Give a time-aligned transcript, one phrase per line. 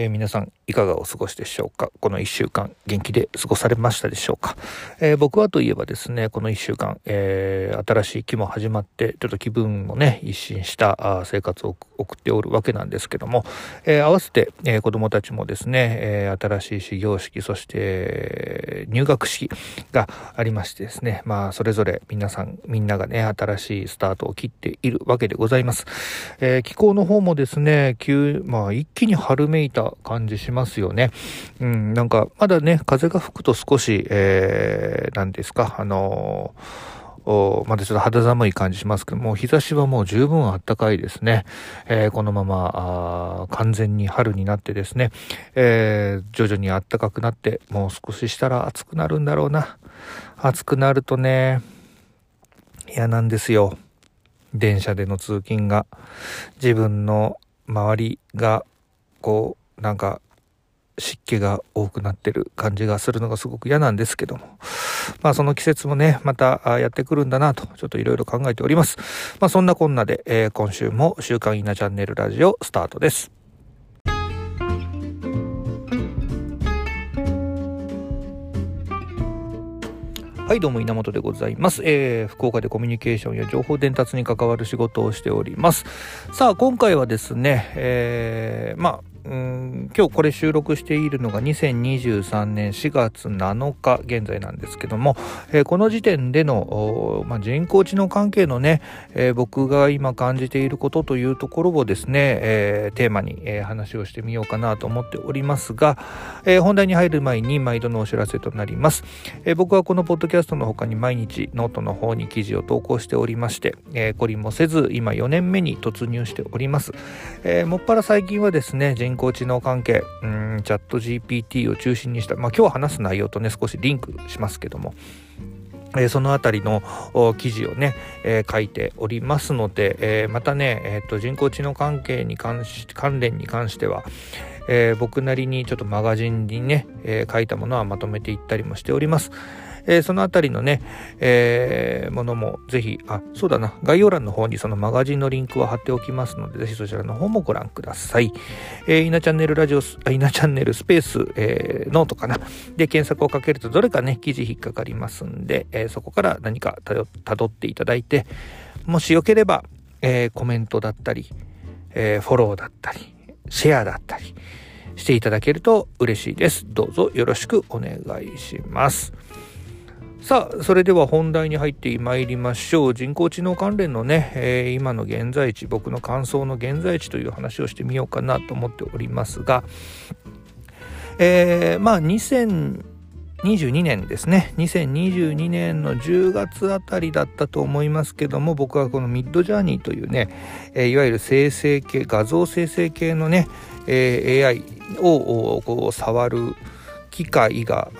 [0.00, 1.90] えー、皆さんいかがお過ごしでしょうか？
[1.98, 4.56] この1週間元気で過ごされましたでしょうか、
[5.00, 13.44] えー、僕はといえばですね、この1週間、えー、新しい期も始まって、ちょっと気分もね、一新した生活を送っておるわけなんですけども、
[13.84, 19.50] え合わせて、え子供たちもですね、え新しい始業式、そして入学式
[19.90, 25.86] がありましてですね、まあ、それぞれ皆さん、みんながね、新しいスタートを切っているわけでございます。
[26.40, 31.10] え気候の方もですね、急、まあ、一気に春めいた感じしますよね。
[31.60, 41.44] うん、なんか、まだね、風が吹くと少し、えー、何ですか、あのー、まだちょっと肌寒い感じしますけども、日差しはもう十分あったかいですね。
[41.86, 45.10] えー、このまま完全に春になってですね、
[45.54, 49.76] えー、徐々に暖かくなって、もう少ししたら暑くなるんだろうな。
[50.38, 51.60] 暑くなるとね、
[52.88, 53.76] 嫌なんですよ。
[54.54, 55.84] 電車での通勤が。
[56.62, 58.64] 自分の周りが
[59.20, 60.20] こうなんか
[60.98, 64.58] 湿気が多くなってる感じがするのがすごく嫌なんですけども。
[65.22, 68.96] まあその季節もね、またやってくるんだなと、ちょっといろいろ考えております。
[69.40, 73.30] まあそんなこんなで、えー、今週も週刊イナチャンネルラジオスタートです。
[80.48, 85.84] はいどうも稲本でございます、えー、福岡でコミュニケーションや情報伝達に関わる仕事をしております
[86.32, 95.16] さあ今回はですね、えー、まあうん今日これ収録しているのが2023年4月7日現在なんですけども、
[95.52, 98.80] えー、この時点での、まあ、人工知能関係のね、
[99.12, 105.98] えー、僕が今感じていることというところをですね、えー、テーマに、え話をしてみようかなと思っておりますが、
[106.44, 109.04] え本題に入る前に毎度のお知らせとなります、
[109.44, 116.92] え僕はこのポッドキャストの他に毎日ノートの方に記事を投稿しておりまして、えー、懲りもせず今4年目に突入しております、
[117.44, 124.94] えもっぱら最近はですね人工知能関係、 ChatGPT を中心にした、まあ今日話す内容とね、少しリンクしますけども、
[125.96, 126.82] えー、そのあたりの
[127.36, 127.94] 記事をね、
[128.24, 134.04] えー、書いておりますので、えー、またね、えーと、人工知能関係に関し関連に関しては、
[134.70, 139.30] え僕なりにちょっとマガジンにね、え書いたものはまとめていったりもしております。
[139.88, 140.82] えー、そのあたりのね、
[141.18, 148.32] えー、ものもぜひ、あ、そうだな、概要欄の方にそのマガジンのリンクを貼っておきますので、ぜひそちらの方もご覧ください。
[148.86, 152.38] えー、イナチャンネルラジオ、イナチャンネルスペース、えー、ノートかな。
[152.76, 158.26] で、検索をかけるとどれかね、記事引っかかりますんで、えー、そこから何かたどっていただいて、
[158.84, 159.64] もしよければ、
[160.02, 161.30] えー、コメントだったり、
[161.94, 163.14] えー、フォローだったり、
[163.48, 164.34] シェアだったり
[164.96, 166.66] していただけると嬉しいです。
[166.68, 169.12] どうぞよろしくお願いします。
[170.28, 172.92] さあ、それでは本題に入ってまいりましょう。
[172.92, 179.64] 人工知能関連のね、えー、今の現在地、僕の感想の現在地という話をしてみようかなと思っておりますが、
[181.18, 184.52] えー、まあ2022年ですね。
[184.58, 190.28] 2022年の10月あたりだったと思いますけども、僕はこのミッドジャーニーというね、
[190.74, 193.48] えー、いわゆる生成系、画像生成系のね、
[193.86, 194.62] えー、AI
[195.00, 196.54] をこう触る
[197.10, 197.90] 機会が、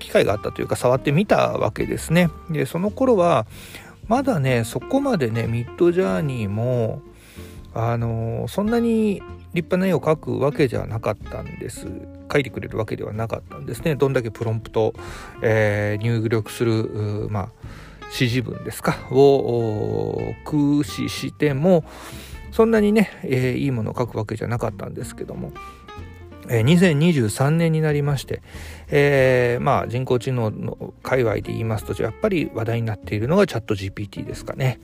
[0.00, 2.30] 機会があったというか触ってみたわけですね。
[2.50, 3.46] で、その頃は、
[4.08, 7.02] まだね、そこまでね、ミッドジャーニーも、
[7.72, 9.22] あのそんなに
[9.54, 11.86] 立派な絵を描くわけじゃなかったんです。
[12.28, 13.94] 描いてくれるわけではなかったんですね。
[13.94, 14.94] どんだけプロンプト、
[15.42, 17.48] えー、入力する、まあ、
[18.06, 21.84] 指示文ですか、を駆使しても、
[22.52, 25.52] そんなにね、えー、いいものを書くわけじゃなかったんですけども、
[26.50, 28.42] え2023年になりまして、
[28.88, 34.80] えー、まあ人工知能の界隈で言いますとやっぱり話題になっているのがチャット GPT ですかね。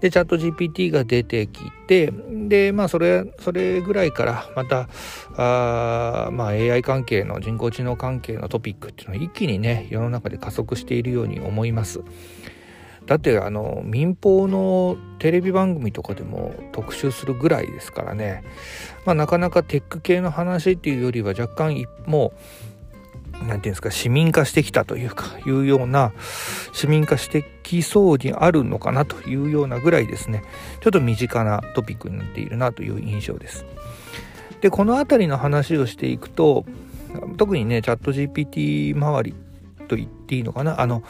[0.00, 2.12] でチャット GPT が出てきて
[2.48, 4.88] でまあそれそれぐらいからまた
[5.36, 12.02] あ、まあ、AI 関係の人工知能関係のトピックっていうのは一気にね世の中で加速しているように思います。
[13.06, 18.42] だってあの民放のテレビ番組とかでも特集するぐらいですからね、
[19.04, 22.40] まあ、なかなかテック系の話っていうよりは若干もう
[23.32, 26.12] 何て言うんですか市民化してきたというかいうような
[26.72, 30.42] 市民化してきそうにあるのかなというようなぐらいですね。
[30.80, 33.66] ちょっと身近なトピックになっているなという印象です。
[34.60, 36.64] でこの辺りの話をしていくと
[37.36, 39.34] 特にねチャット GPT 周り
[39.86, 40.80] と言っていいのかな。
[40.80, 41.02] あの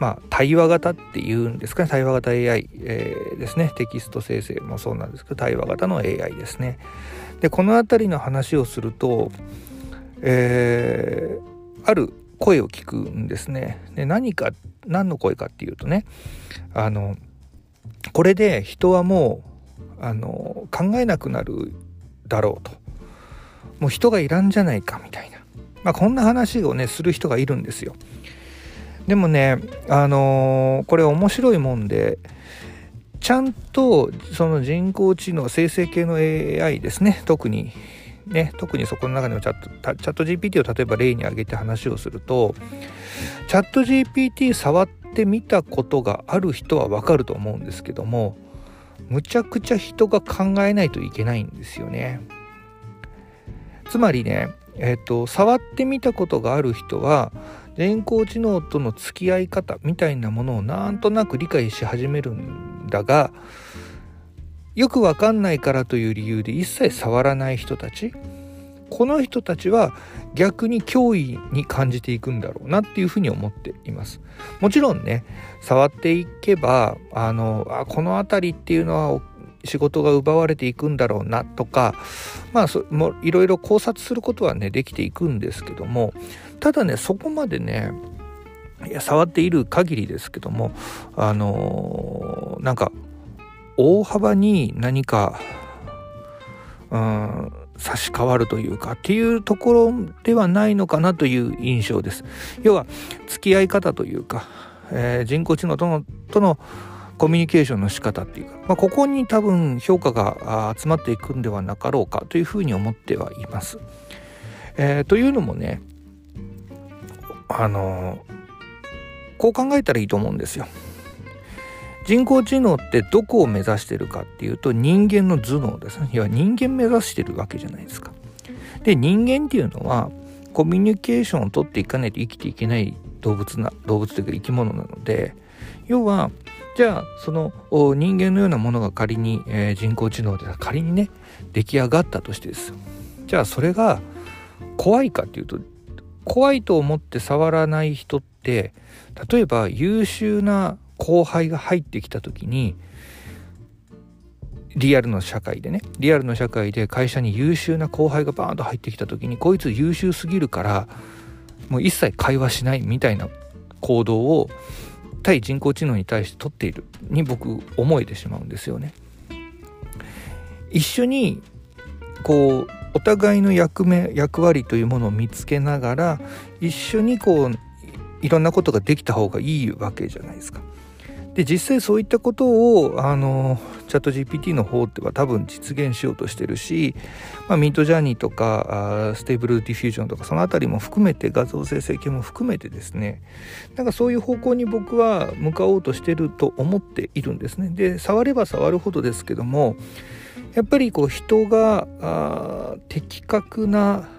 [0.00, 1.88] まあ、対話型っていうんですかね。
[1.90, 3.70] 対話型 AI、えー、ですね。
[3.76, 6.78] テキスト生成もそうなんですけど対話型の AI ですね。
[7.40, 9.30] でこの辺りの話をすると、
[10.22, 13.78] えー、ある声を聞くんですね。
[13.94, 14.52] で何か
[14.86, 16.06] 何の声かっていうとね
[16.72, 17.16] あの
[18.14, 19.42] これで人はも
[20.00, 21.74] うあの考えなくなる
[22.26, 22.72] だろうと。
[23.80, 25.38] もう人がいらんじゃないかみたいな、
[25.82, 27.94] まあ、こんな話をねする人がいるんですよ。
[29.06, 29.58] でもね
[29.88, 32.18] あのー、これ面白いもんで
[33.20, 37.72] ちゃんとその人工知能生成系の AI ですね特に
[38.26, 42.54] ね特にそこの中でもチャットチャット GPT を例えば例に挙げて話をすると
[43.48, 48.36] チャット GPT 触ってみたことがある人はわかると思うんですけども
[49.08, 52.20] むちゃくちゃ人が考えないといけないんですよね。
[53.90, 57.32] つまりね、えっ、ー、と触ってみたことがある人は
[57.76, 63.30] 人工知能との付き合い方みたいなものをなんとなく理解し始めるんだが
[64.74, 68.12] よくわかんないからという理由で一切触らない人たち。
[68.90, 69.94] この人たちは
[70.34, 74.20] 逆に脅威に感じていくんだろうなっていうふうに思っています。
[74.60, 75.24] もちろんね
[75.62, 79.22] 触っていけばあのあこの辺りっていうのは
[79.64, 81.94] 仕事が奪われていくんだろうなとか
[82.52, 86.12] まあそもいろいろ考察することはねできていくんですけども
[86.60, 87.92] ただねそこまでね
[88.86, 90.72] いや触っている限りですけども
[91.16, 92.90] あのー、なんか
[93.76, 95.38] 大幅に何か
[96.90, 102.24] うん差し替わるというかっていうところではないのかなという印象です。
[102.62, 102.84] 要は
[103.26, 104.46] 付き合い方というか、
[104.92, 106.58] えー、人工知能とのとの
[107.20, 113.78] コミュニケーションの仕方っていうか、まあ、ここに多分評価が集まっていくんではなかろうかというふうに思ってはいます。
[114.78, 115.82] えー、というのもね
[117.48, 118.24] あの
[119.36, 120.66] こう考えたらいいと思うんですよ。
[122.06, 126.08] 人工知能ってどこを目指してるかっていうと人間の頭脳ですね。
[126.14, 128.12] いや人間目指してるわけじゃないですか。
[128.82, 130.10] で人間っていうのは
[130.54, 135.34] コミュニケーションをとっていかないと生きていけない動物な動物というか生き物なので
[135.86, 136.30] 要は
[136.76, 141.10] じゃあその人間のようなものが仮に、えー、人工知能で仮にね
[141.52, 142.76] 出来上がったとしてですよ。
[143.26, 144.00] じゃあそれが
[144.76, 145.58] 怖いかっていうと
[146.24, 148.72] 怖いと思って触らない人って
[149.30, 152.76] 例えば優秀な後輩が入ってきた時に
[154.76, 160.88] リアルの社会でねリアルの社会で会社に優秀な後輩がバーンと入ってきた時にこいつ優秀すぎるから
[161.68, 163.28] もう一切会話しないみたいな
[163.80, 164.50] 行動を
[165.22, 168.92] 対人工知能に対して取っているに僕思えてしまうんですよね。
[170.70, 171.42] 一緒に
[172.22, 176.20] こうお互いの役目役割というものを見つけながら
[176.60, 177.52] 一緒にこう
[178.22, 180.60] いろんなことができた方がいいわけじゃないですか。
[181.40, 182.44] で実際そういったこと
[182.82, 183.58] をあの
[183.88, 186.94] チャット GPT の方では多分実現しようとしてるし、
[187.48, 193.22] まあ、 Midjourney とかあ Stable Diffusion とかその辺りも含めて画像生成系も含めてですね
[193.74, 197.70] なんかそういう方向に僕は向かおうとしてると思っているんですね。
[197.70, 199.76] で触れば触るほどですけども
[200.52, 204.10] やっぱりこう人が的確な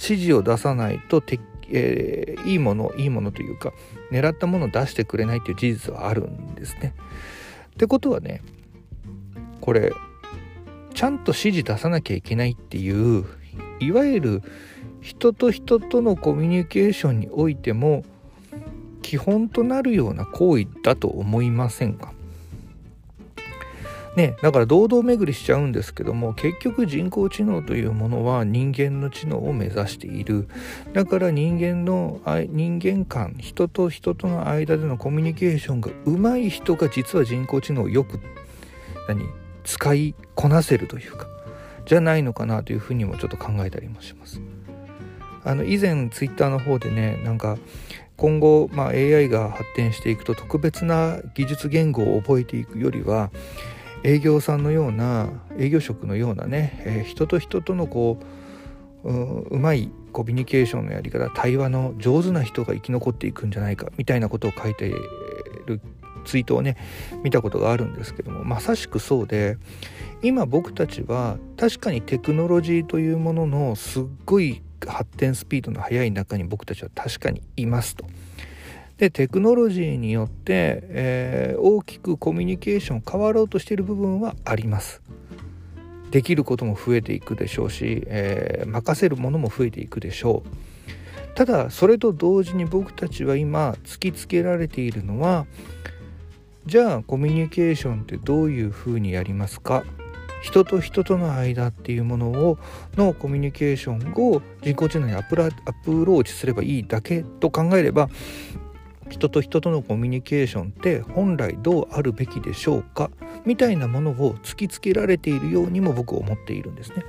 [0.00, 1.40] 指示を出さないとて、
[1.70, 3.72] えー、いいものいいものというか
[4.10, 6.94] 狙ったものを出してくれないという事実はあるんですね。
[7.74, 8.42] ってことはね
[9.60, 9.92] これ
[10.94, 13.24] ちゃんと指示出さなきゃいけないっていう
[13.78, 14.42] いわゆる
[15.00, 18.04] 人と人とのコミュニケーションにおいても
[19.02, 22.12] 基本となるような行為だと思いませんか？
[24.16, 30.48] ね、だから堂々巡りしちゃうんですけども結局人工知能というものは人間の知能を目指している
[30.92, 38.18] だから人間の人間間人と人との間でのコミュニケーションが上手い人が実は人工知能をよく
[39.06, 39.24] 何
[39.62, 41.28] 使いこなせるというか
[41.86, 44.40] じゃないのかなというふうにもちょっと考えたりもします。
[45.42, 47.56] あの以前ツイッターの方でねなんか
[48.16, 53.30] 今後、まあ、AI が発展していくと特別な技術言語を覚えていくよりは
[54.02, 58.18] 営業さんのような営業職のようなね、えー、人と人とのこ
[59.04, 64.90] ううまいコミュニケーションのやり方対話の上手な人が生き残っていくんじゃないかみたいなことを書いてい
[65.66, 65.80] る
[66.24, 66.76] ツイートをね
[67.22, 69.56] 見たことがあるんですけどもまさしくそうで
[70.22, 78.04] 今僕たちは確かにテクノロジーというもののすっごい発展スピードの速い中に僕たちは確かにいますと。
[79.00, 85.00] でテクノロジーによって、えー、大きくコミュニケーション変わろうとしている部分はあります。
[86.10, 91.34] できることも増えていくでしょうし、えー、任せるものも増えていくでしょう。
[91.34, 95.46] ただそれと同時に僕たちは今突きつけられているのは
[96.66, 99.82] じゃあコミュニケーションってどういうふうにやりますか？
[100.42, 102.58] 人と人との間っていうものを
[102.96, 108.10] のコミュニケーションを人工知能にアプローチすればいいだけと考えれば
[109.10, 113.10] 人と人とのコミュニケーションって本来どうあるべきでしょうか？
[113.44, 117.04] みたいなものを突きつけられているようにも僕は思っているんですね。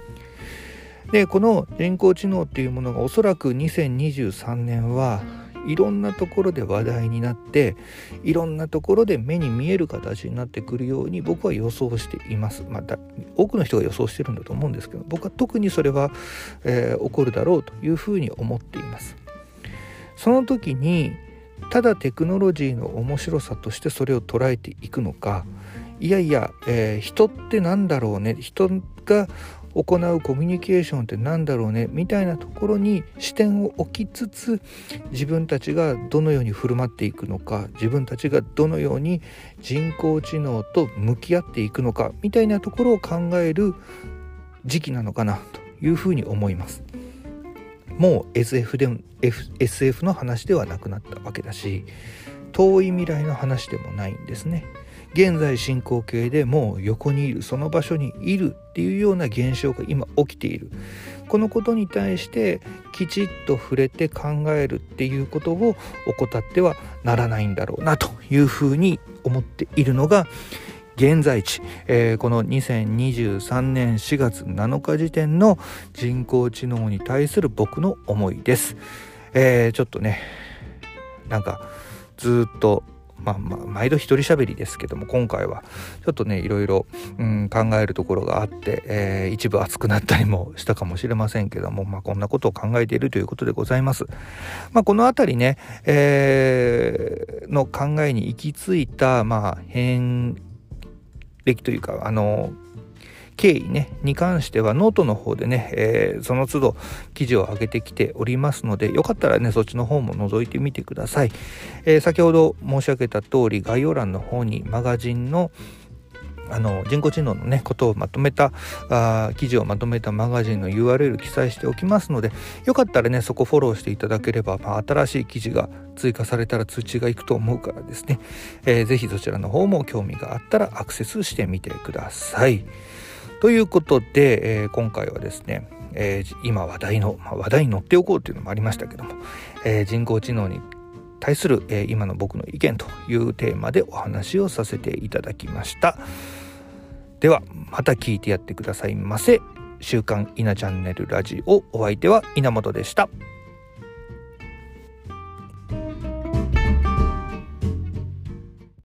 [1.12, 5.22] でこの人工知能っていうものがおそらく2023年は
[5.68, 7.76] いろんなところで話題になって
[8.24, 12.66] いろんなところで目に見える形になってくるように僕は予想しています。
[12.68, 12.98] また
[13.36, 16.12] 多くの人が予想してるんだと思うんですけど僕は特にそれは、
[16.64, 19.16] えー、起こるだろうというふうに思っています。
[20.16, 21.12] その時に
[21.70, 25.46] ただテクノロジーの面白さとしてそれを捉えていくのか。
[26.00, 28.36] いやいや、えー、人って何だろうね。
[28.40, 28.70] 人
[29.06, 29.28] が
[29.74, 31.88] 行うコミュニケーションって何だろうね。
[31.92, 34.62] みたいなところに視点を置きつつ
[35.12, 37.68] 自分たちがどのように振る舞っていくのか。
[37.76, 39.22] 自分たちがどのように
[39.62, 42.12] 人工知能と向き合っていくのか。
[42.22, 43.76] みたいなところを考える
[44.66, 46.84] 時期なのかなというふうに思います。
[47.98, 48.90] もう SF で
[49.60, 51.86] SF の話ではなくなったわけだし
[52.52, 54.66] 遠い未来の話でもないんですね。
[55.14, 60.72] 現在進行形でもう横にいるその場所にいるっていうような現象が今起きている
[61.28, 62.62] このことに対して
[62.94, 65.76] きちっと触れて考えるっていうことを
[66.08, 70.28] 怠ってはならないんだろうなというふうに思っているのが
[70.96, 75.58] 現在地、えー、この2023年4月7日時点の
[75.94, 78.76] 人工知能に対する僕の思いです。
[79.34, 80.20] えー、ちょっとね
[81.30, 81.62] なんか
[82.18, 82.84] ずっと
[83.24, 85.64] まあ、まあ、毎度一人喋りですけども今回は
[86.04, 86.86] ちょっとねいろいろ、
[87.18, 94.06] うん、考えるところがあって、えー、一部熱くなったりもしたかもしれませんけども、まあ、こんなことを考えているということでございます。
[94.72, 100.36] まあ、この辺りね、えー、の考えに行き着いた、まあ、変
[101.46, 102.52] 歴というかあの
[103.38, 106.76] 経緯ねに関してはノートの方でね、えー、その都度
[107.14, 111.32] 記事を上げてきておりますのでよかったらねそっちの方も覗いてみてください、
[111.86, 115.50] えー、先ほど申し上げた通り概要欄の方にマガジンの
[116.52, 118.52] あの人工知能のねことをまとめた
[118.90, 122.32] あ記事をまとめたマガジンの URL 記載しておきますので
[122.66, 128.20] よかったらねそこフォローしていただければ、まあ、新しい記事が追加されたら通知がいくと思うからですね、
[128.66, 132.66] えー、ぜひそちらの方も興味があったらアクセスしてみてください。
[133.42, 139.16] ということで、えー、今回はですね、えー、今話題の、まあ、話題に乗っておこうというのもありましたけども、
[139.66, 140.60] えー、人工知能に
[141.20, 145.98] 対する、え今の僕の意見というテーマでお話をさせていただきました
[147.22, 149.40] ではまた聞いてやってくださいませ
[149.80, 153.10] 週刊稲チャンネルラジオお相手は稲本でした。